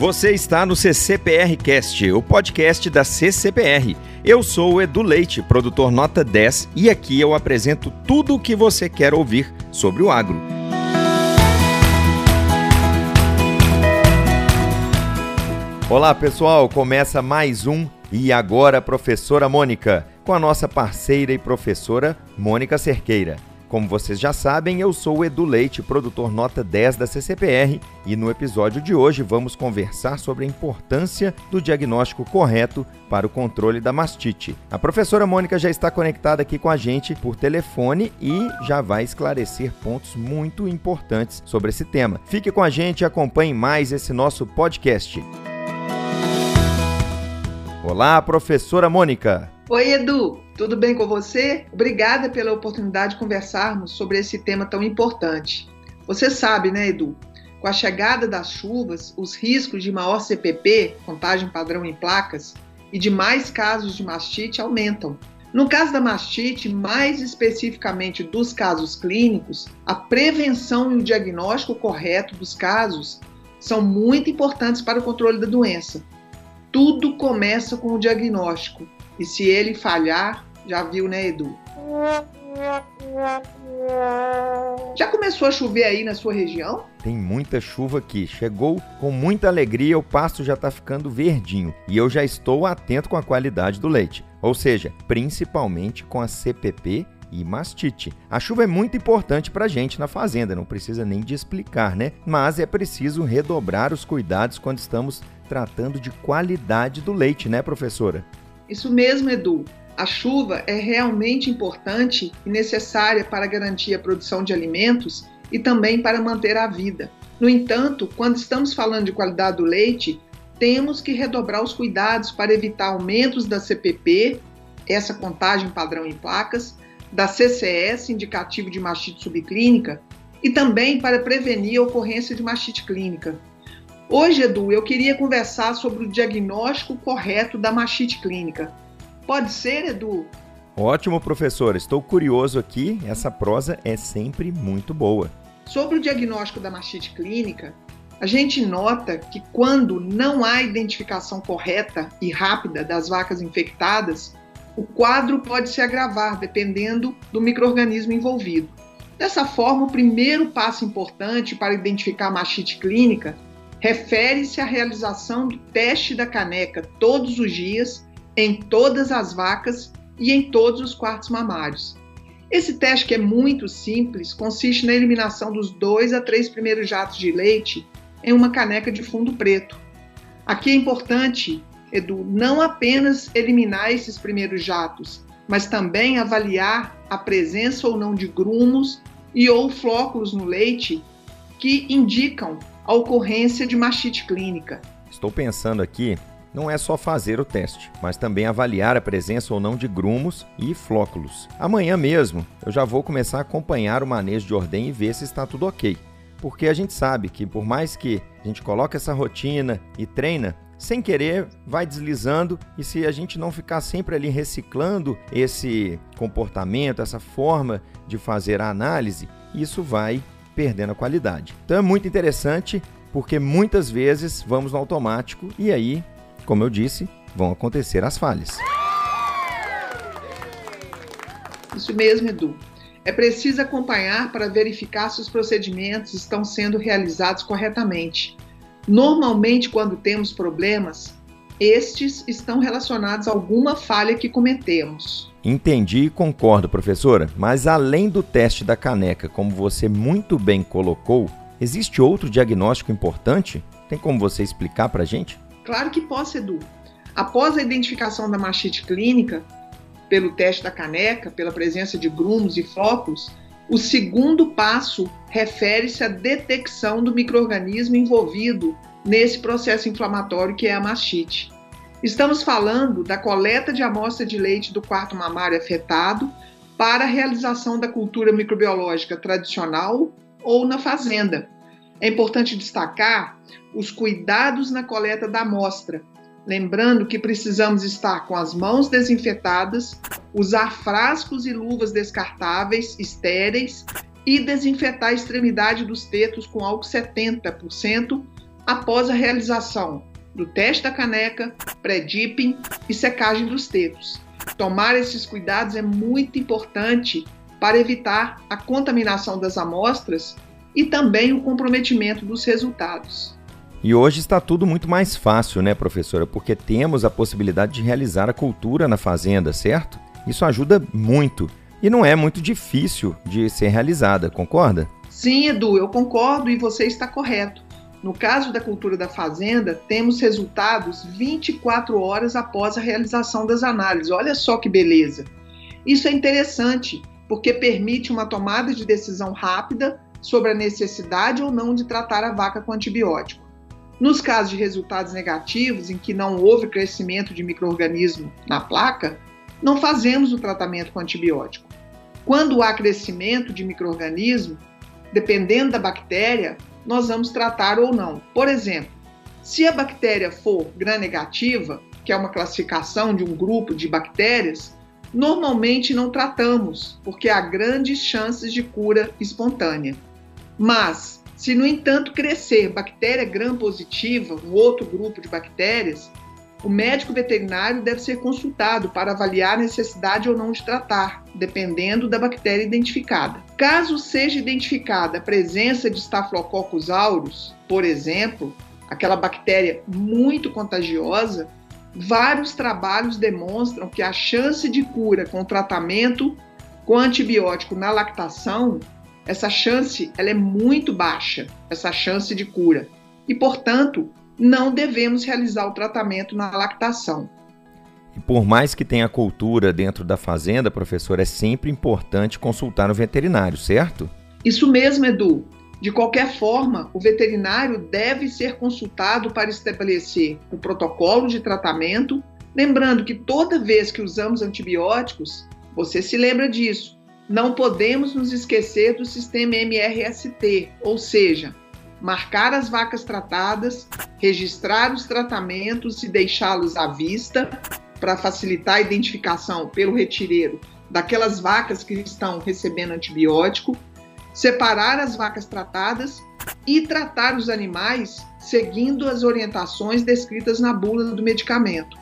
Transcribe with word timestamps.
Você 0.00 0.30
está 0.30 0.64
no 0.64 0.74
CCPR 0.74 1.58
Cast, 1.58 2.10
o 2.10 2.22
podcast 2.22 2.88
da 2.88 3.04
CCPR. 3.04 3.94
Eu 4.24 4.42
sou 4.42 4.72
o 4.72 4.80
Edu 4.80 5.02
Leite, 5.02 5.42
produtor 5.42 5.90
nota 5.90 6.24
10, 6.24 6.70
e 6.74 6.88
aqui 6.88 7.20
eu 7.20 7.34
apresento 7.34 7.92
tudo 8.06 8.34
o 8.34 8.38
que 8.40 8.56
você 8.56 8.88
quer 8.88 9.12
ouvir 9.12 9.52
sobre 9.70 10.02
o 10.02 10.10
agro. 10.10 10.40
Olá, 15.90 16.14
pessoal, 16.14 16.66
começa 16.66 17.20
mais 17.20 17.66
um 17.66 17.86
e 18.10 18.32
agora 18.32 18.80
professora 18.80 19.50
Mônica, 19.50 20.06
com 20.24 20.32
a 20.32 20.38
nossa 20.38 20.66
parceira 20.66 21.30
e 21.30 21.36
professora 21.36 22.16
Mônica 22.38 22.78
Cerqueira. 22.78 23.49
Como 23.70 23.86
vocês 23.86 24.18
já 24.18 24.32
sabem, 24.32 24.80
eu 24.80 24.92
sou 24.92 25.18
o 25.18 25.24
Edu 25.24 25.44
Leite, 25.44 25.80
produtor 25.80 26.32
nota 26.32 26.64
10 26.64 26.96
da 26.96 27.06
CCPR, 27.06 27.80
e 28.04 28.16
no 28.16 28.28
episódio 28.28 28.82
de 28.82 28.92
hoje 28.92 29.22
vamos 29.22 29.54
conversar 29.54 30.18
sobre 30.18 30.44
a 30.44 30.48
importância 30.48 31.32
do 31.52 31.62
diagnóstico 31.62 32.28
correto 32.28 32.84
para 33.08 33.24
o 33.24 33.30
controle 33.30 33.80
da 33.80 33.92
mastite. 33.92 34.56
A 34.68 34.76
professora 34.76 35.24
Mônica 35.24 35.56
já 35.56 35.70
está 35.70 35.88
conectada 35.88 36.42
aqui 36.42 36.58
com 36.58 36.68
a 36.68 36.76
gente 36.76 37.14
por 37.14 37.36
telefone 37.36 38.12
e 38.20 38.48
já 38.66 38.80
vai 38.80 39.04
esclarecer 39.04 39.72
pontos 39.84 40.16
muito 40.16 40.66
importantes 40.66 41.40
sobre 41.46 41.68
esse 41.68 41.84
tema. 41.84 42.20
Fique 42.24 42.50
com 42.50 42.64
a 42.64 42.70
gente 42.70 43.02
e 43.02 43.04
acompanhe 43.04 43.54
mais 43.54 43.92
esse 43.92 44.12
nosso 44.12 44.44
podcast. 44.44 45.22
Olá, 47.84 48.20
professora 48.20 48.90
Mônica. 48.90 49.48
Oi, 49.68 49.92
Edu, 49.92 50.40
tudo 50.60 50.76
bem 50.76 50.94
com 50.94 51.06
você? 51.06 51.64
Obrigada 51.72 52.28
pela 52.28 52.52
oportunidade 52.52 53.14
de 53.14 53.18
conversarmos 53.18 53.92
sobre 53.92 54.18
esse 54.18 54.36
tema 54.40 54.66
tão 54.66 54.82
importante. 54.82 55.66
Você 56.06 56.28
sabe, 56.28 56.70
né, 56.70 56.88
Edu? 56.88 57.16
Com 57.62 57.66
a 57.66 57.72
chegada 57.72 58.28
das 58.28 58.52
chuvas, 58.52 59.14
os 59.16 59.34
riscos 59.34 59.82
de 59.82 59.90
maior 59.90 60.20
CPP, 60.20 60.96
contagem 61.06 61.48
padrão 61.48 61.82
em 61.82 61.94
placas, 61.94 62.54
e 62.92 62.98
de 62.98 63.08
mais 63.08 63.50
casos 63.50 63.96
de 63.96 64.04
mastite 64.04 64.60
aumentam. 64.60 65.16
No 65.50 65.66
caso 65.66 65.94
da 65.94 66.00
mastite, 66.00 66.68
mais 66.68 67.22
especificamente 67.22 68.22
dos 68.22 68.52
casos 68.52 68.94
clínicos, 68.94 69.66
a 69.86 69.94
prevenção 69.94 70.92
e 70.92 70.96
o 70.96 71.02
diagnóstico 71.02 71.74
correto 71.74 72.34
dos 72.34 72.52
casos 72.52 73.18
são 73.58 73.80
muito 73.80 74.28
importantes 74.28 74.82
para 74.82 74.98
o 74.98 75.02
controle 75.02 75.40
da 75.40 75.46
doença. 75.46 76.04
Tudo 76.70 77.16
começa 77.16 77.78
com 77.78 77.94
o 77.94 77.98
diagnóstico 77.98 78.86
e 79.18 79.24
se 79.24 79.44
ele 79.44 79.74
falhar, 79.74 80.49
já 80.66 80.82
viu, 80.84 81.08
né, 81.08 81.28
Edu? 81.28 81.56
Já 84.96 85.06
começou 85.08 85.48
a 85.48 85.50
chover 85.50 85.84
aí 85.84 86.04
na 86.04 86.14
sua 86.14 86.32
região? 86.32 86.84
Tem 87.02 87.16
muita 87.16 87.60
chuva 87.60 87.98
aqui. 87.98 88.26
Chegou 88.26 88.80
com 89.00 89.10
muita 89.10 89.48
alegria, 89.48 89.98
o 89.98 90.02
pasto 90.02 90.44
já 90.44 90.54
está 90.54 90.70
ficando 90.70 91.10
verdinho 91.10 91.74
e 91.88 91.96
eu 91.96 92.10
já 92.10 92.24
estou 92.24 92.66
atento 92.66 93.08
com 93.08 93.16
a 93.16 93.22
qualidade 93.22 93.80
do 93.80 93.88
leite, 93.88 94.24
ou 94.42 94.54
seja, 94.54 94.92
principalmente 95.06 96.04
com 96.04 96.20
a 96.20 96.28
CPP 96.28 97.06
e 97.32 97.44
mastite. 97.44 98.12
A 98.28 98.40
chuva 98.40 98.64
é 98.64 98.66
muito 98.66 98.96
importante 98.96 99.50
para 99.50 99.66
a 99.66 99.68
gente 99.68 100.00
na 100.00 100.08
fazenda, 100.08 100.56
não 100.56 100.64
precisa 100.64 101.04
nem 101.04 101.20
de 101.20 101.32
explicar, 101.34 101.94
né? 101.94 102.12
Mas 102.26 102.58
é 102.58 102.66
preciso 102.66 103.22
redobrar 103.22 103.92
os 103.92 104.04
cuidados 104.04 104.58
quando 104.58 104.78
estamos 104.78 105.22
tratando 105.48 106.00
de 106.00 106.10
qualidade 106.10 107.00
do 107.00 107.12
leite, 107.12 107.48
né, 107.48 107.62
professora? 107.62 108.24
Isso 108.68 108.92
mesmo, 108.92 109.30
Edu. 109.30 109.64
A 110.00 110.06
chuva 110.06 110.64
é 110.66 110.76
realmente 110.76 111.50
importante 111.50 112.32
e 112.46 112.48
necessária 112.48 113.22
para 113.22 113.46
garantir 113.46 113.92
a 113.92 113.98
produção 113.98 114.42
de 114.42 114.50
alimentos 114.50 115.28
e 115.52 115.58
também 115.58 116.00
para 116.00 116.22
manter 116.22 116.56
a 116.56 116.66
vida. 116.66 117.10
No 117.38 117.50
entanto, 117.50 118.08
quando 118.16 118.36
estamos 118.36 118.72
falando 118.72 119.04
de 119.04 119.12
qualidade 119.12 119.58
do 119.58 119.62
leite, 119.62 120.18
temos 120.58 121.02
que 121.02 121.12
redobrar 121.12 121.62
os 121.62 121.74
cuidados 121.74 122.30
para 122.30 122.54
evitar 122.54 122.86
aumentos 122.86 123.44
da 123.44 123.60
CPP, 123.60 124.40
essa 124.88 125.12
contagem 125.12 125.68
padrão 125.68 126.06
em 126.06 126.14
placas, 126.14 126.78
da 127.12 127.28
CCS, 127.28 128.08
indicativo 128.08 128.70
de 128.70 128.80
mastite 128.80 129.22
subclínica, 129.22 130.00
e 130.42 130.48
também 130.48 130.98
para 130.98 131.18
prevenir 131.18 131.78
a 131.78 131.82
ocorrência 131.82 132.34
de 132.34 132.42
mastite 132.42 132.86
clínica. 132.86 133.38
Hoje, 134.08 134.44
Edu, 134.44 134.72
eu 134.72 134.82
queria 134.82 135.14
conversar 135.14 135.74
sobre 135.74 136.06
o 136.06 136.08
diagnóstico 136.08 136.96
correto 136.96 137.58
da 137.58 137.70
mastite 137.70 138.18
clínica. 138.22 138.72
Pode 139.30 139.52
ser, 139.52 139.84
Edu? 139.84 140.26
Ótimo, 140.76 141.20
professor. 141.20 141.76
Estou 141.76 142.02
curioso 142.02 142.58
aqui. 142.58 142.98
Essa 143.06 143.30
prosa 143.30 143.78
é 143.84 143.96
sempre 143.96 144.50
muito 144.50 144.92
boa. 144.92 145.30
Sobre 145.66 145.98
o 145.98 146.00
diagnóstico 146.00 146.58
da 146.58 146.68
mastite 146.68 147.14
clínica, 147.14 147.72
a 148.20 148.26
gente 148.26 148.66
nota 148.66 149.18
que 149.18 149.40
quando 149.52 150.00
não 150.00 150.44
há 150.44 150.60
identificação 150.64 151.40
correta 151.40 152.08
e 152.20 152.32
rápida 152.32 152.82
das 152.82 153.08
vacas 153.08 153.40
infectadas, 153.40 154.34
o 154.76 154.82
quadro 154.82 155.38
pode 155.38 155.68
se 155.68 155.80
agravar 155.80 156.36
dependendo 156.40 157.14
do 157.30 157.40
microorganismo 157.40 158.12
envolvido. 158.12 158.68
Dessa 159.16 159.44
forma, 159.44 159.84
o 159.84 159.92
primeiro 159.92 160.46
passo 160.46 160.84
importante 160.84 161.54
para 161.54 161.74
identificar 161.74 162.26
a 162.26 162.32
mastite 162.32 162.78
clínica 162.78 163.36
refere-se 163.78 164.60
à 164.60 164.64
realização 164.64 165.46
do 165.46 165.56
teste 165.56 166.16
da 166.16 166.26
caneca 166.26 166.82
todos 166.98 167.38
os 167.38 167.52
dias, 167.52 168.09
em 168.36 168.60
todas 168.60 169.10
as 169.10 169.32
vacas 169.32 169.92
e 170.18 170.32
em 170.32 170.50
todos 170.50 170.80
os 170.80 170.94
quartos 170.94 171.28
mamários. 171.28 171.96
Esse 172.50 172.74
teste, 172.74 173.06
que 173.06 173.14
é 173.14 173.18
muito 173.18 173.68
simples, 173.68 174.34
consiste 174.34 174.84
na 174.84 174.92
eliminação 174.92 175.52
dos 175.52 175.70
dois 175.70 176.12
a 176.12 176.20
três 176.20 176.48
primeiros 176.48 176.88
jatos 176.88 177.16
de 177.16 177.30
leite 177.30 177.86
em 178.24 178.32
uma 178.32 178.50
caneca 178.50 178.90
de 178.90 179.02
fundo 179.02 179.34
preto. 179.34 179.78
Aqui 180.44 180.70
é 180.70 180.74
importante, 180.74 181.62
Edu, 181.92 182.24
não 182.24 182.60
apenas 182.60 183.30
eliminar 183.34 183.92
esses 183.92 184.18
primeiros 184.18 184.64
jatos, 184.64 185.24
mas 185.46 185.66
também 185.66 186.18
avaliar 186.18 186.96
a 187.08 187.16
presença 187.16 187.86
ou 187.86 187.96
não 187.96 188.14
de 188.14 188.26
grumos 188.26 189.00
e 189.34 189.48
ou 189.48 189.70
flóculos 189.70 190.32
no 190.32 190.44
leite 190.44 191.02
que 191.58 191.86
indicam 191.88 192.58
a 192.84 192.94
ocorrência 192.94 193.66
de 193.66 193.76
mastite 193.76 194.26
clínica. 194.26 194.80
Estou 195.10 195.30
pensando 195.30 195.82
aqui, 195.82 196.16
não 196.52 196.70
é 196.70 196.76
só 196.76 196.96
fazer 196.96 197.40
o 197.40 197.44
teste, 197.44 197.90
mas 198.02 198.16
também 198.16 198.46
avaliar 198.46 198.96
a 198.96 199.00
presença 199.00 199.54
ou 199.54 199.60
não 199.60 199.76
de 199.76 199.86
grumos 199.86 200.46
e 200.58 200.74
flóculos. 200.74 201.48
Amanhã 201.58 201.96
mesmo 201.96 202.46
eu 202.64 202.72
já 202.72 202.84
vou 202.84 203.02
começar 203.02 203.38
a 203.38 203.42
acompanhar 203.42 204.02
o 204.02 204.06
manejo 204.06 204.46
de 204.46 204.54
ordem 204.54 204.88
e 204.88 204.92
ver 204.92 205.14
se 205.14 205.24
está 205.24 205.46
tudo 205.46 205.66
ok. 205.66 205.96
Porque 206.38 206.68
a 206.68 206.74
gente 206.74 206.92
sabe 206.92 207.28
que 207.28 207.46
por 207.46 207.64
mais 207.64 207.96
que 207.96 208.22
a 208.42 208.46
gente 208.46 208.62
coloque 208.62 208.96
essa 208.96 209.12
rotina 209.12 209.80
e 209.98 210.06
treina, 210.06 210.56
sem 210.78 211.02
querer 211.02 211.46
vai 211.66 211.84
deslizando 211.84 212.58
e 212.78 212.82
se 212.82 213.06
a 213.06 213.12
gente 213.12 213.38
não 213.38 213.52
ficar 213.52 213.82
sempre 213.82 214.16
ali 214.16 214.30
reciclando 214.30 215.16
esse 215.30 216.00
comportamento, 216.16 217.02
essa 217.02 217.20
forma 217.20 217.82
de 218.08 218.16
fazer 218.16 218.62
a 218.62 218.70
análise, 218.70 219.28
isso 219.54 219.82
vai 219.82 220.22
perdendo 220.56 220.92
a 220.92 220.94
qualidade. 220.94 221.54
Então 221.64 221.76
é 221.76 221.82
muito 221.82 222.08
interessante 222.08 222.82
porque 223.12 223.38
muitas 223.38 223.90
vezes 223.90 224.42
vamos 224.46 224.72
no 224.72 224.78
automático 224.78 225.48
e 225.58 225.70
aí, 225.70 226.02
como 226.46 226.64
eu 226.64 226.70
disse, 226.70 227.08
vão 227.34 227.50
acontecer 227.52 228.04
as 228.04 228.18
falhas. 228.18 228.58
Isso 231.76 231.94
mesmo, 231.94 232.28
Edu. 232.28 232.56
É 233.04 233.12
preciso 233.12 233.62
acompanhar 233.62 234.30
para 234.30 234.48
verificar 234.48 235.08
se 235.08 235.20
os 235.20 235.28
procedimentos 235.28 236.12
estão 236.12 236.44
sendo 236.44 236.76
realizados 236.76 237.42
corretamente. 237.42 238.36
Normalmente, 238.86 239.70
quando 239.70 239.96
temos 239.96 240.32
problemas, 240.32 241.14
estes 241.58 242.24
estão 242.26 242.58
relacionados 242.58 243.28
a 243.28 243.30
alguma 243.30 243.76
falha 243.76 244.14
que 244.14 244.28
cometemos. 244.28 245.30
Entendi 245.44 246.04
e 246.04 246.10
concordo, 246.10 246.68
professora, 246.68 247.28
mas 247.36 247.66
além 247.66 248.08
do 248.08 248.22
teste 248.22 248.64
da 248.64 248.76
caneca, 248.76 249.28
como 249.28 249.50
você 249.50 249.88
muito 249.88 250.38
bem 250.38 250.62
colocou, 250.62 251.30
existe 251.60 252.02
outro 252.02 252.28
diagnóstico 252.28 252.92
importante? 252.92 253.64
Tem 253.88 253.98
como 253.98 254.18
você 254.18 254.42
explicar 254.42 254.88
para 254.88 255.02
a 255.02 255.06
gente? 255.06 255.38
Claro 255.70 255.88
que 255.90 256.00
posso, 256.00 256.36
Edu. 256.36 256.58
Após 257.14 257.56
a 257.56 257.62
identificação 257.62 258.28
da 258.28 258.36
mastite 258.36 258.84
clínica, 258.84 259.40
pelo 260.08 260.32
teste 260.32 260.64
da 260.64 260.70
caneca, 260.72 261.30
pela 261.30 261.52
presença 261.52 261.96
de 261.96 262.08
grumos 262.08 262.56
e 262.56 262.64
focos, 262.64 263.30
o 263.68 263.78
segundo 263.78 264.48
passo 264.48 265.08
refere-se 265.28 266.02
à 266.02 266.08
detecção 266.08 267.04
do 267.04 267.14
microorganismo 267.14 267.94
envolvido 267.94 268.76
nesse 269.04 269.38
processo 269.38 269.88
inflamatório 269.88 270.56
que 270.56 270.66
é 270.66 270.74
a 270.74 270.80
mastite. 270.80 271.52
Estamos 272.02 272.42
falando 272.42 273.04
da 273.04 273.16
coleta 273.16 273.72
de 273.72 273.84
amostra 273.84 274.26
de 274.26 274.38
leite 274.38 274.72
do 274.72 274.82
quarto 274.82 275.14
mamário 275.14 275.56
afetado 275.56 276.28
para 276.76 277.04
a 277.04 277.06
realização 277.06 277.78
da 277.78 277.86
cultura 277.86 278.32
microbiológica 278.32 279.16
tradicional 279.16 280.10
ou 280.42 280.66
na 280.66 280.80
fazenda. 280.80 281.48
É 282.00 282.08
importante 282.08 282.56
destacar 282.56 283.38
os 283.74 283.90
cuidados 283.90 284.70
na 284.70 284.82
coleta 284.82 285.28
da 285.28 285.40
amostra, 285.40 286.02
lembrando 286.46 287.06
que 287.06 287.18
precisamos 287.18 287.84
estar 287.84 288.26
com 288.26 288.34
as 288.34 288.54
mãos 288.54 288.88
desinfetadas, 288.88 290.00
usar 290.32 290.72
frascos 290.72 291.46
e 291.46 291.52
luvas 291.52 291.92
descartáveis, 291.92 292.98
estéreis 292.98 293.84
e 294.24 294.38
desinfetar 294.40 295.10
a 295.10 295.12
extremidade 295.12 295.84
dos 295.84 296.04
tetos 296.04 296.46
com 296.46 296.64
álcool 296.64 296.88
70% 296.88 298.24
após 298.66 299.10
a 299.10 299.14
realização 299.14 300.04
do 300.34 300.46
teste 300.46 300.82
da 300.82 300.90
caneca, 300.90 301.54
pré-dipping 301.82 302.58
e 302.88 302.94
secagem 302.94 303.46
dos 303.46 303.68
tetos. 303.68 304.20
Tomar 304.56 304.96
esses 304.96 305.26
cuidados 305.26 305.76
é 305.76 305.82
muito 305.82 306.38
importante 306.38 307.24
para 307.58 307.78
evitar 307.78 308.40
a 308.48 308.56
contaminação 308.56 309.38
das 309.38 309.58
amostras 309.58 310.36
e 310.74 310.84
também 310.84 311.32
o 311.32 311.42
comprometimento 311.42 312.24
dos 312.24 312.44
resultados. 312.44 313.38
E 313.82 313.94
hoje 313.94 314.20
está 314.20 314.40
tudo 314.40 314.66
muito 314.66 314.88
mais 314.88 315.16
fácil, 315.16 315.62
né, 315.62 315.74
professora? 315.74 316.26
Porque 316.26 316.54
temos 316.54 317.04
a 317.04 317.10
possibilidade 317.10 317.72
de 317.72 317.82
realizar 317.82 318.28
a 318.28 318.34
cultura 318.34 318.86
na 318.86 318.98
fazenda, 318.98 319.52
certo? 319.52 319.98
Isso 320.26 320.44
ajuda 320.44 320.82
muito 320.92 321.50
e 321.82 321.88
não 321.88 322.04
é 322.04 322.14
muito 322.14 322.42
difícil 322.42 323.16
de 323.24 323.48
ser 323.48 323.68
realizada, 323.68 324.28
concorda? 324.28 324.86
Sim, 325.08 325.48
Edu, 325.48 325.78
eu 325.78 325.88
concordo 325.88 326.50
e 326.50 326.58
você 326.58 326.86
está 326.86 327.06
correto. 327.06 327.62
No 328.02 328.12
caso 328.12 328.52
da 328.52 328.60
cultura 328.60 328.96
da 328.96 329.08
fazenda, 329.08 329.74
temos 329.74 330.20
resultados 330.20 331.04
24 331.16 332.00
horas 332.00 332.36
após 332.36 332.76
a 332.76 332.80
realização 332.80 333.46
das 333.46 333.62
análises. 333.62 334.10
Olha 334.10 334.34
só 334.34 334.56
que 334.56 334.68
beleza! 334.68 335.24
Isso 335.86 336.08
é 336.08 336.12
interessante, 336.12 337.00
porque 337.28 337.52
permite 337.52 338.12
uma 338.12 338.26
tomada 338.26 338.74
de 338.74 338.86
decisão 338.86 339.32
rápida 339.32 340.00
sobre 340.20 340.50
a 340.50 340.54
necessidade 340.54 341.42
ou 341.42 341.50
não 341.50 341.74
de 341.74 341.84
tratar 341.84 342.24
a 342.24 342.32
vaca 342.32 342.60
com 342.60 342.72
antibiótico. 342.72 343.48
Nos 343.98 344.20
casos 344.20 344.50
de 344.50 344.56
resultados 344.56 345.12
negativos, 345.12 345.90
em 345.90 345.98
que 345.98 346.14
não 346.14 346.36
houve 346.36 346.68
crescimento 346.68 347.34
de 347.34 347.42
microorganismo 347.42 348.32
na 348.48 348.60
placa, 348.60 349.18
não 349.62 349.76
fazemos 349.76 350.32
o 350.32 350.38
tratamento 350.38 350.92
com 350.92 351.00
antibiótico. 351.00 351.68
Quando 352.24 352.62
há 352.62 352.72
crescimento 352.72 353.52
de 353.52 353.64
microorganismo, 353.64 354.56
dependendo 355.12 355.72
da 355.72 355.78
bactéria, 355.78 356.56
nós 356.86 357.08
vamos 357.08 357.30
tratar 357.30 357.78
ou 357.78 357.92
não. 357.92 358.22
Por 358.32 358.48
exemplo, 358.48 358.90
se 359.42 359.66
a 359.66 359.72
bactéria 359.72 360.30
for 360.30 360.66
gram-negativa, 360.76 361.82
que 362.04 362.12
é 362.12 362.16
uma 362.16 362.28
classificação 362.28 363.14
de 363.14 363.24
um 363.24 363.34
grupo 363.34 363.74
de 363.74 363.88
bactérias, 363.88 364.74
normalmente 365.12 365.92
não 365.92 366.10
tratamos, 366.10 366.98
porque 367.04 367.28
há 367.28 367.40
grandes 367.40 367.98
chances 367.98 368.52
de 368.52 368.62
cura 368.62 369.10
espontânea. 369.20 369.94
Mas, 370.62 371.22
se 371.38 371.54
no 371.54 371.66
entanto 371.66 372.12
crescer 372.12 372.68
bactéria 372.68 373.24
gram-positiva, 373.24 374.38
um 374.44 374.52
outro 374.52 374.84
grupo 374.84 375.18
de 375.18 375.26
bactérias, 375.26 376.10
o 376.62 376.68
médico 376.68 377.14
veterinário 377.14 377.80
deve 377.80 377.98
ser 378.02 378.20
consultado 378.20 378.90
para 378.90 379.12
avaliar 379.12 379.54
a 379.54 379.62
necessidade 379.62 380.28
ou 380.28 380.36
não 380.36 380.52
de 380.52 380.62
tratar, 380.62 381.24
dependendo 381.34 382.10
da 382.10 382.18
bactéria 382.18 382.62
identificada. 382.62 383.42
Caso 383.56 383.96
seja 383.98 384.38
identificada 384.38 385.16
a 385.16 385.22
presença 385.22 385.88
de 385.88 385.98
Staphylococcus 385.98 386.90
aureus, 386.90 387.54
por 387.66 387.82
exemplo, 387.82 388.54
aquela 388.90 389.16
bactéria 389.16 389.82
muito 389.88 390.52
contagiosa, 390.52 391.48
vários 391.96 392.52
trabalhos 392.52 393.16
demonstram 393.16 393.88
que 393.88 394.02
a 394.02 394.12
chance 394.12 394.68
de 394.68 394.82
cura 394.82 395.24
com 395.24 395.42
tratamento 395.42 396.36
com 396.84 396.98
antibiótico 396.98 397.74
na 397.74 397.90
lactação, 397.90 398.78
essa 399.26 399.48
chance 399.48 400.12
ela 400.16 400.30
é 400.30 400.34
muito 400.34 400.92
baixa, 400.92 401.46
essa 401.68 401.92
chance 401.92 402.34
de 402.34 402.44
cura. 402.44 402.88
E, 403.28 403.34
portanto, 403.34 404.10
não 404.38 404.72
devemos 404.72 405.24
realizar 405.24 405.66
o 405.66 405.72
tratamento 405.72 406.34
na 406.34 406.50
lactação. 406.50 407.28
E 408.16 408.20
por 408.20 408.44
mais 408.44 408.74
que 408.74 408.84
tenha 408.84 409.08
cultura 409.08 409.72
dentro 409.72 410.02
da 410.02 410.16
fazenda, 410.16 410.70
professor, 410.70 411.20
é 411.20 411.24
sempre 411.24 411.70
importante 411.70 412.38
consultar 412.38 412.90
o 412.90 412.94
veterinário, 412.94 413.56
certo? 413.56 414.10
Isso 414.44 414.66
mesmo, 414.66 415.06
Edu. 415.06 415.46
De 415.80 415.90
qualquer 415.90 416.34
forma, 416.34 416.90
o 416.92 417.00
veterinário 417.00 417.88
deve 417.90 418.28
ser 418.28 418.56
consultado 418.56 419.30
para 419.30 419.48
estabelecer 419.48 420.38
o 420.50 420.58
protocolo 420.58 421.26
de 421.26 421.40
tratamento, 421.40 422.22
lembrando 422.54 423.04
que 423.04 423.14
toda 423.14 423.58
vez 423.58 423.90
que 423.90 424.02
usamos 424.02 424.42
antibióticos, 424.42 425.48
você 425.74 426.02
se 426.02 426.18
lembra 426.18 426.48
disso, 426.48 426.99
não 427.30 427.52
podemos 427.52 428.12
nos 428.12 428.32
esquecer 428.32 428.96
do 428.96 429.06
sistema 429.06 429.54
MRST, 429.54 430.68
ou 430.80 430.98
seja, 430.98 431.54
marcar 432.00 432.52
as 432.52 432.68
vacas 432.68 433.04
tratadas, 433.04 433.86
registrar 434.18 434.92
os 434.92 435.04
tratamentos 435.04 436.02
e 436.02 436.08
deixá-los 436.08 436.76
à 436.76 436.88
vista 436.88 437.48
para 438.00 438.16
facilitar 438.16 438.78
a 438.78 438.80
identificação 438.80 439.68
pelo 439.68 439.94
retireiro 439.94 440.60
daquelas 440.90 441.38
vacas 441.38 441.84
que 441.84 441.94
estão 441.94 442.40
recebendo 442.40 442.94
antibiótico, 442.94 443.76
separar 444.34 444.98
as 444.98 445.14
vacas 445.14 445.44
tratadas 445.44 446.20
e 446.66 446.80
tratar 446.80 447.36
os 447.36 447.48
animais 447.48 448.26
seguindo 448.40 449.08
as 449.08 449.22
orientações 449.22 450.02
descritas 450.02 450.58
na 450.58 450.72
bula 450.72 451.04
do 451.04 451.22
medicamento. 451.22 451.96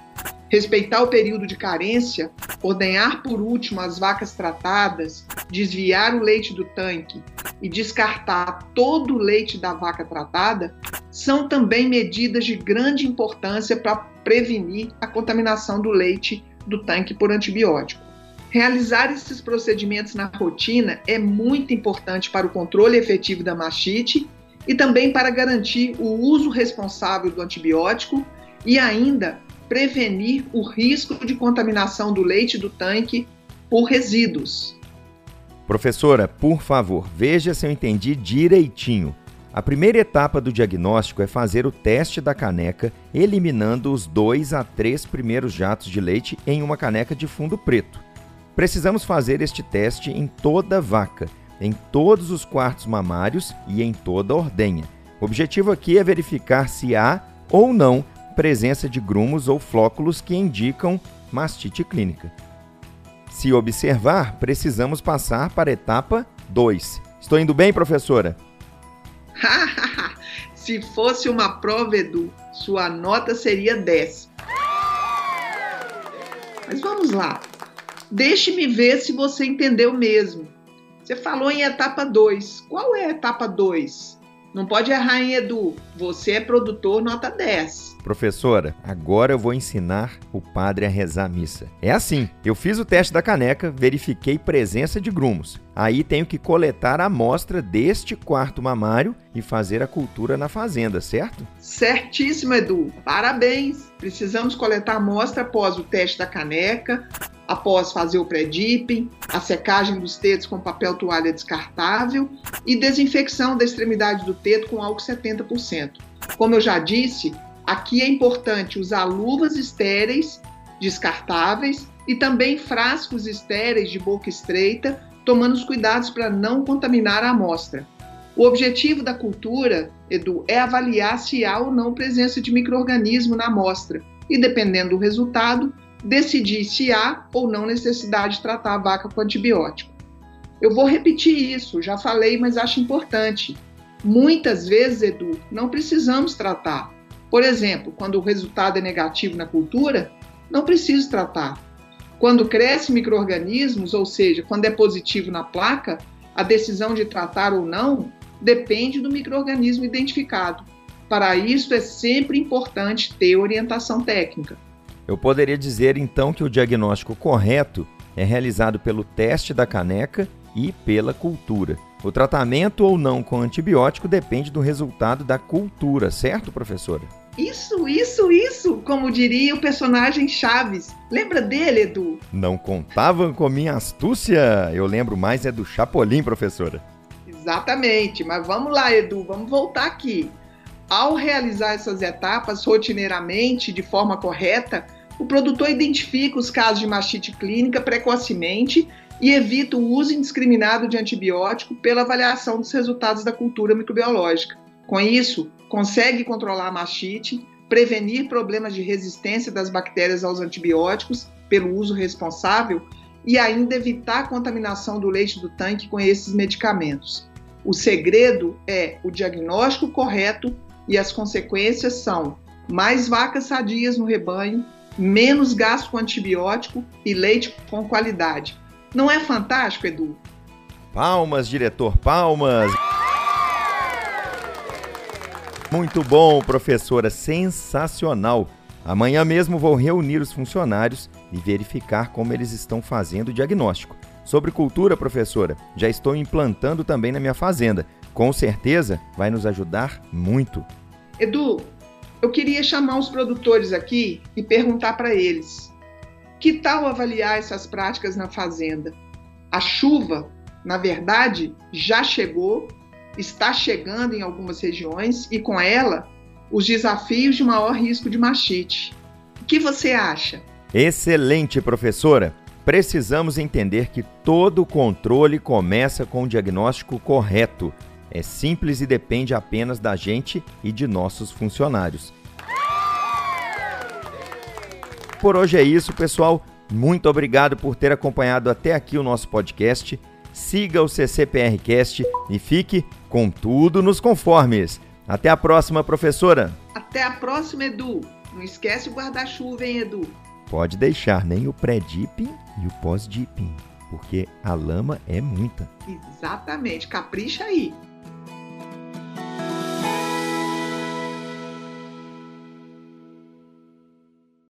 Respeitar 0.50 1.03
o 1.03 1.09
período 1.09 1.47
de 1.47 1.56
carência, 1.56 2.31
ordenhar 2.62 3.23
por 3.23 3.41
último 3.41 3.81
as 3.81 3.99
vacas 3.99 4.33
tratadas, 4.33 5.27
desviar 5.50 6.15
o 6.15 6.23
leite 6.23 6.55
do 6.55 6.65
tanque 6.65 7.23
e 7.61 7.69
descartar 7.69 8.62
todo 8.75 9.15
o 9.15 9.19
leite 9.19 9.59
da 9.59 9.75
vaca 9.75 10.05
tratada 10.05 10.75
são 11.11 11.49
também 11.49 11.89
medidas 11.89 12.47
de 12.47 12.56
grande 12.56 13.06
importância 13.06 13.77
para 13.77 13.97
prevenir 13.97 14.91
a 15.00 15.06
contaminação 15.06 15.81
do 15.81 15.91
leite 15.91 16.43
do 16.67 16.83
tanque 16.83 17.15
por 17.15 17.31
antibiótico. 17.31 18.03
Realizar 18.50 19.12
esses 19.12 19.43
procedimentos 19.43 20.15
na 20.15 20.25
rotina 20.25 21.00
é 21.06 21.19
muito 21.19 21.75
importante 21.75 22.31
para 22.31 22.47
o 22.47 22.50
controle 22.50 22.97
efetivo 22.97 23.43
da 23.43 23.55
mastite 23.55 24.29
e 24.67 24.75
também 24.75 25.12
para 25.12 25.31
garantir 25.31 25.95
o 25.99 26.09
uso 26.09 26.49
responsável 26.49 27.31
do 27.31 27.43
antibiótico 27.43 28.27
e 28.65 28.79
ainda 28.79 29.39
prevenir 29.69 30.44
o 30.53 30.62
risco 30.62 31.25
de 31.26 31.35
contaminação 31.35 32.12
do 32.12 32.23
leite 32.23 32.56
do 32.56 32.70
tanque 32.70 33.26
por 33.69 33.85
resíduos. 33.85 34.76
Professora, 35.67 36.26
por 36.26 36.62
favor, 36.62 37.06
veja 37.15 37.53
se 37.53 37.67
eu 37.67 37.70
entendi 37.70 38.17
direitinho. 38.17 39.15
A 39.53 39.61
primeira 39.61 39.99
etapa 39.99 40.41
do 40.41 40.53
diagnóstico 40.53 41.20
é 41.20 41.26
fazer 41.26 41.67
o 41.67 41.73
teste 41.73 42.20
da 42.20 42.35
caneca, 42.35 42.93
eliminando 43.12 43.93
os 43.93 44.06
dois 44.06 44.55
a 44.55 44.62
três 44.62 45.05
primeiros 45.05 45.53
jatos 45.53 45.88
de 45.88 46.00
leite 46.00 46.38
em 46.47 46.62
uma 46.62 46.76
caneca 46.76 47.14
de 47.14 47.26
fundo 47.26 47.59
preto. 47.59 48.00
Precisamos 48.55 49.05
fazer 49.05 49.41
este 49.41 49.62
teste 49.62 50.11
em 50.11 50.26
toda 50.26 50.81
vaca, 50.81 51.29
em 51.61 51.73
todos 51.73 52.31
os 52.31 52.44
quartos 52.44 52.87
mamários 52.87 53.55
e 53.67 53.82
em 53.82 53.93
toda 53.93 54.35
ordenha. 54.35 54.85
O 55.21 55.25
objetivo 55.25 55.73
aqui 55.73 55.99
é 55.99 56.04
verificar 56.04 56.69
se 56.69 56.95
há 56.95 57.23
ou 57.50 57.73
não 57.73 58.04
presença 58.38 58.88
de 58.88 59.00
grumos 59.00 59.49
ou 59.49 59.59
flóculos 59.59 60.21
que 60.21 60.33
indicam 60.33 61.00
mastite 61.33 61.83
clínica. 61.83 62.33
Se 63.33 63.52
observar, 63.52 64.37
precisamos 64.37 65.00
passar 65.00 65.50
para 65.50 65.71
a 65.71 65.73
etapa 65.73 66.25
2. 66.50 67.02
Estou 67.21 67.37
indo 67.40 67.52
bem, 67.52 67.73
professora? 67.73 68.37
Se 70.54 70.80
fosse 70.80 71.28
uma 71.28 71.61
prova, 71.61 71.97
Edu, 71.97 72.33
sua 72.52 72.88
nota 72.88 73.35
seria 73.35 73.76
10. 73.76 74.30
Mas 76.68 76.80
vamos 76.80 77.11
lá. 77.11 77.40
Deixe-me 78.09 78.68
ver 78.68 78.99
se 78.99 79.11
você 79.11 79.47
entendeu 79.47 79.92
mesmo. 79.92 80.47
Você 81.02 81.16
falou 81.16 81.50
em 81.50 81.62
etapa 81.62 82.04
2. 82.04 82.66
Qual 82.68 82.95
é 82.95 83.07
a 83.07 83.11
etapa 83.11 83.49
2? 83.49 84.16
Não 84.54 84.64
pode 84.64 84.92
errar, 84.92 85.21
hein, 85.21 85.35
Edu? 85.35 85.75
Você 85.97 86.35
é 86.35 86.40
produtor 86.40 87.02
nota 87.02 87.30
10. 87.30 87.88
Professora, 88.02 88.75
agora 88.83 89.33
eu 89.33 89.38
vou 89.38 89.52
ensinar 89.52 90.19
o 90.33 90.40
padre 90.40 90.87
a 90.87 90.88
rezar 90.88 91.26
a 91.26 91.28
missa. 91.28 91.67
É 91.83 91.90
assim: 91.90 92.28
eu 92.45 92.55
fiz 92.55 92.78
o 92.78 92.85
teste 92.85 93.12
da 93.12 93.23
caneca, 93.23 93.71
verifiquei 93.71 94.38
presença 94.38 95.00
de 95.00 95.11
grumos. 95.11 95.61
Aí 95.75 96.02
tenho 96.02 96.26
que 96.26 96.38
coletar 96.38 97.00
a 97.00 97.05
amostra 97.05 97.62
deste 97.62 98.17
quarto 98.17 98.61
mamário 98.61 99.14
e 99.35 99.40
fazer 99.40 99.83
a 99.83 99.87
cultura 99.87 100.37
na 100.37 100.49
fazenda, 100.49 101.00
certo? 101.00 101.47
Certíssimo, 101.61 102.55
Edu. 102.55 102.93
Parabéns! 103.05 103.93
Precisamos 103.99 104.55
coletar 104.55 104.95
a 104.95 104.97
amostra 104.97 105.43
após 105.43 105.76
o 105.76 105.85
teste 105.85 106.19
da 106.19 106.26
caneca, 106.26 107.07
após 107.47 107.93
fazer 107.93 108.19
o 108.19 108.25
pré-dipping, 108.25 109.11
a 109.28 109.40
secagem 109.40 109.99
dos 109.99 110.17
tetos 110.17 110.47
com 110.47 110.61
papel 110.61 110.95
toalha 110.95 111.33
descartável 111.33 112.28
e 112.67 112.76
desinfecção 112.76 113.57
da 113.57 113.64
extremidade 113.64 114.25
do 114.25 114.35
teto 114.35 114.69
com 114.69 114.83
álcool 114.83 115.00
70%. 115.00 115.93
Como 116.37 116.55
eu 116.55 116.61
já 116.61 116.78
disse, 116.78 117.33
aqui 117.68 118.00
é 118.00 118.08
importante 118.08 118.78
usar 118.78 119.04
luvas 119.04 119.54
estéreis 119.54 120.40
descartáveis 120.80 121.87
e 122.06 122.14
também 122.14 122.56
frascos 122.56 123.26
estéreis 123.26 123.90
de 123.90 123.98
boca 123.98 124.30
estreita, 124.30 124.98
tomando 125.25 125.52
os 125.52 125.64
cuidados 125.64 126.08
para 126.08 126.30
não 126.30 126.64
contaminar 126.64 127.22
a 127.22 127.30
amostra. 127.30 127.87
O 128.34 128.46
objetivo 128.46 129.02
da 129.02 129.12
cultura, 129.12 129.90
Edu, 130.08 130.44
é 130.48 130.58
avaliar 130.58 131.18
se 131.18 131.44
há 131.44 131.58
ou 131.58 131.70
não 131.70 131.92
presença 131.92 132.40
de 132.40 132.50
microorganismo 132.50 133.37
na 133.37 133.46
amostra 133.46 134.00
e, 134.30 134.40
dependendo 134.40 134.90
do 134.90 134.96
resultado, 134.96 135.75
decidir 136.02 136.64
se 136.64 136.90
há 136.90 137.26
ou 137.34 137.50
não 137.50 137.66
necessidade 137.66 138.37
de 138.37 138.42
tratar 138.42 138.76
a 138.76 138.78
vaca 138.78 139.08
com 139.08 139.20
antibiótico. 139.20 139.92
Eu 140.62 140.75
vou 140.75 140.87
repetir 140.87 141.52
isso, 141.54 141.82
já 141.82 141.98
falei, 141.98 142.38
mas 142.38 142.56
acho 142.56 142.80
importante. 142.80 143.54
Muitas 144.02 144.66
vezes, 144.66 145.02
Edu, 145.02 145.38
não 145.50 145.68
precisamos 145.68 146.34
tratar. 146.34 146.98
Por 147.30 147.42
exemplo, 147.42 147.92
quando 147.92 148.16
o 148.16 148.20
resultado 148.20 148.78
é 148.78 148.80
negativo 148.80 149.37
na 149.37 149.47
cultura, 149.47 150.11
não 150.50 150.64
preciso 150.64 151.11
tratar. 151.11 151.62
Quando 152.18 152.49
cresce 152.49 152.90
microorganismos, 152.90 153.94
ou 153.94 154.04
seja, 154.04 154.42
quando 154.42 154.64
é 154.64 154.70
positivo 154.70 155.30
na 155.30 155.44
placa, 155.44 155.99
a 156.35 156.42
decisão 156.42 156.94
de 156.94 157.04
tratar 157.04 157.52
ou 157.52 157.64
não 157.64 158.12
depende 158.40 159.00
do 159.00 159.11
microorganismo 159.11 159.85
identificado. 159.85 160.64
Para 161.08 161.37
isso 161.37 161.73
é 161.75 161.80
sempre 161.80 162.38
importante 162.38 163.14
ter 163.14 163.37
orientação 163.37 164.00
técnica. 164.00 164.56
Eu 165.06 165.16
poderia 165.16 165.56
dizer 165.56 165.97
então 165.97 166.32
que 166.32 166.44
o 166.44 166.50
diagnóstico 166.50 167.16
correto 167.16 167.87
é 168.16 168.25
realizado 168.25 168.78
pelo 168.78 169.04
teste 169.04 169.54
da 169.54 169.66
caneca 169.66 170.28
e 170.54 170.73
pela 170.85 171.14
cultura. 171.14 171.78
O 172.02 172.12
tratamento 172.12 172.85
ou 172.85 172.97
não 172.97 173.23
com 173.23 173.40
antibiótico 173.40 174.07
depende 174.07 174.52
do 174.52 174.61
resultado 174.61 175.25
da 175.25 175.38
cultura, 175.38 176.11
certo, 176.11 176.52
professora? 176.52 177.02
Isso, 177.37 177.88
isso, 177.88 178.33
isso, 178.33 178.76
como 178.85 179.11
diria 179.11 179.55
o 179.55 179.61
personagem 179.61 180.26
Chaves. 180.26 180.95
Lembra 181.11 181.40
dele, 181.40 181.83
Edu? 181.83 182.19
Não 182.33 182.57
contavam 182.57 183.33
com 183.33 183.49
minha 183.49 183.75
astúcia. 183.75 184.71
Eu 184.73 184.87
lembro 184.87 185.17
mais 185.17 185.47
é 185.47 185.52
do 185.52 185.64
Chapolin, 185.64 186.23
professora. 186.23 186.83
Exatamente, 187.26 188.25
mas 188.25 188.47
vamos 188.47 188.73
lá, 188.73 188.93
Edu, 188.93 189.25
vamos 189.25 189.49
voltar 189.49 189.87
aqui. 189.87 190.31
Ao 190.90 191.14
realizar 191.14 191.75
essas 191.75 192.02
etapas 192.02 192.64
rotineiramente, 192.64 193.73
de 193.73 193.83
forma 193.83 194.17
correta, 194.17 194.87
o 195.19 195.26
produtor 195.26 195.69
identifica 195.69 196.38
os 196.38 196.50
casos 196.50 196.81
de 196.81 196.87
mastite 196.87 197.33
clínica 197.33 197.81
precocemente 197.81 198.88
e 199.20 199.32
evita 199.32 199.76
o 199.76 199.90
uso 199.90 200.14
indiscriminado 200.14 200.88
de 200.88 200.96
antibiótico 200.96 201.75
pela 201.75 202.02
avaliação 202.02 202.58
dos 202.58 202.72
resultados 202.72 203.25
da 203.25 203.32
cultura 203.32 203.75
microbiológica. 203.75 204.56
Com 204.87 205.00
isso, 205.00 205.50
consegue 205.68 206.25
controlar 206.25 206.68
a 206.68 206.72
mastite, 206.72 207.46
prevenir 207.68 208.28
problemas 208.28 208.75
de 208.75 208.82
resistência 208.82 209.52
das 209.52 209.68
bactérias 209.68 210.25
aos 210.25 210.40
antibióticos 210.40 211.28
pelo 211.48 211.76
uso 211.76 211.94
responsável 211.94 212.82
e 213.26 213.38
ainda 213.38 213.75
evitar 213.75 214.20
a 214.20 214.28
contaminação 214.28 214.98
do 214.98 215.08
leite 215.08 215.40
do 215.40 215.50
tanque 215.50 215.88
com 215.88 216.00
esses 216.00 216.32
medicamentos. 216.32 217.28
O 217.64 217.75
segredo 217.75 218.58
é 218.66 218.98
o 219.02 219.10
diagnóstico 219.10 219.88
correto 219.88 220.54
e 220.87 220.96
as 220.96 221.12
consequências 221.12 221.94
são 221.94 222.38
mais 222.70 223.08
vacas 223.08 223.44
sadias 223.44 223.98
no 223.98 224.04
rebanho, 224.04 224.64
menos 224.96 225.52
gasto 225.52 225.90
com 225.90 225.98
antibiótico 225.98 226.84
e 227.04 227.12
leite 227.12 227.54
com 227.68 227.87
qualidade. 227.87 228.58
Não 228.95 229.11
é 229.11 229.21
fantástico, 229.21 229.87
Edu? 229.87 230.16
Palmas, 230.92 231.49
diretor, 231.49 231.97
palmas! 231.99 232.73
Muito 235.71 236.02
bom, 236.02 236.40
professora, 236.40 237.11
sensacional. 237.11 238.49
Amanhã 238.85 239.23
mesmo 239.23 239.59
vou 239.59 239.75
reunir 239.75 240.23
os 240.23 240.33
funcionários 240.33 241.11
e 241.30 241.37
verificar 241.37 242.11
como 242.11 242.33
eles 242.33 242.52
estão 242.52 242.80
fazendo 242.80 243.28
o 243.28 243.33
diagnóstico. 243.35 243.95
Sobre 244.25 244.50
cultura, 244.50 244.97
professora, 244.97 245.57
já 245.76 245.88
estou 245.88 246.16
implantando 246.16 246.83
também 246.83 247.12
na 247.12 247.21
minha 247.21 247.35
fazenda. 247.35 247.87
Com 248.14 248.33
certeza 248.33 248.99
vai 249.16 249.28
nos 249.30 249.45
ajudar 249.45 250.02
muito. 250.11 250.64
Edu, 251.21 251.61
eu 252.23 252.30
queria 252.30 252.62
chamar 252.62 252.99
os 252.99 253.11
produtores 253.11 253.73
aqui 253.75 254.23
e 254.35 254.42
perguntar 254.42 254.95
para 254.95 255.14
eles: 255.14 255.71
que 256.40 256.54
tal 256.54 256.87
avaliar 256.87 257.38
essas 257.38 257.66
práticas 257.66 258.16
na 258.16 258.28
fazenda? 258.28 258.92
A 259.50 259.61
chuva, 259.61 260.30
na 260.64 260.76
verdade, 260.76 261.54
já 261.73 262.04
chegou, 262.04 262.68
está 263.16 263.52
chegando 263.52 264.14
em 264.14 264.23
algumas 264.23 264.61
regiões 264.61 265.28
e 265.30 265.38
com 265.38 265.61
ela 265.61 266.09
os 266.50 266.66
desafios 266.66 267.37
de 267.37 267.45
maior 267.45 267.73
risco 267.73 268.09
de 268.09 268.18
mastite. 268.18 268.95
O 269.40 269.45
que 269.45 269.59
você 269.59 269.92
acha? 269.92 270.42
Excelente, 270.73 271.61
professora! 271.61 272.35
Precisamos 272.64 273.38
entender 273.38 273.88
que 273.88 274.02
todo 274.02 274.66
controle 274.66 275.38
começa 275.38 276.04
com 276.04 276.25
o 276.25 276.28
diagnóstico 276.28 276.99
correto. 277.00 277.73
É 278.11 278.21
simples 278.21 278.83
e 278.83 278.87
depende 278.87 279.33
apenas 279.33 279.78
da 279.78 279.97
gente 279.97 280.42
e 280.62 280.71
de 280.71 280.87
nossos 280.87 281.30
funcionários. 281.30 282.12
Por 285.20 285.37
hoje 285.37 285.56
é 285.56 285.62
isso, 285.62 285.92
pessoal. 285.92 286.44
Muito 286.72 287.08
obrigado 287.08 287.56
por 287.56 287.75
ter 287.75 287.90
acompanhado 287.90 288.50
até 288.50 288.75
aqui 288.75 288.98
o 288.98 289.02
nosso 289.02 289.28
podcast. 289.28 289.98
Siga 290.32 290.82
o 290.82 290.88
CCPRcast 290.88 292.04
e 292.30 292.38
fique 292.38 292.84
com 293.08 293.30
tudo 293.30 293.82
nos 293.82 294.00
conformes. 294.00 294.80
Até 295.06 295.28
a 295.28 295.37
próxima, 295.37 295.82
professora. 295.82 296.52
Até 296.75 297.02
a 297.02 297.12
próxima, 297.12 297.64
Edu. 297.64 298.00
Não 298.32 298.42
esquece 298.42 298.88
o 298.88 298.92
guarda-chuva, 298.92 299.64
hein, 299.64 299.78
Edu? 299.78 300.02
Pode 300.50 300.76
deixar 300.76 301.25
nem 301.25 301.48
o 301.48 301.52
pré-dipping 301.52 302.32
e 302.62 302.66
o 302.66 302.70
pós-dipping, 302.80 303.54
porque 303.90 304.28
a 304.44 304.54
lama 304.54 305.00
é 305.08 305.20
muita. 305.20 305.68
Exatamente. 305.88 306.87
Capricha 306.87 307.44
aí. 307.44 307.75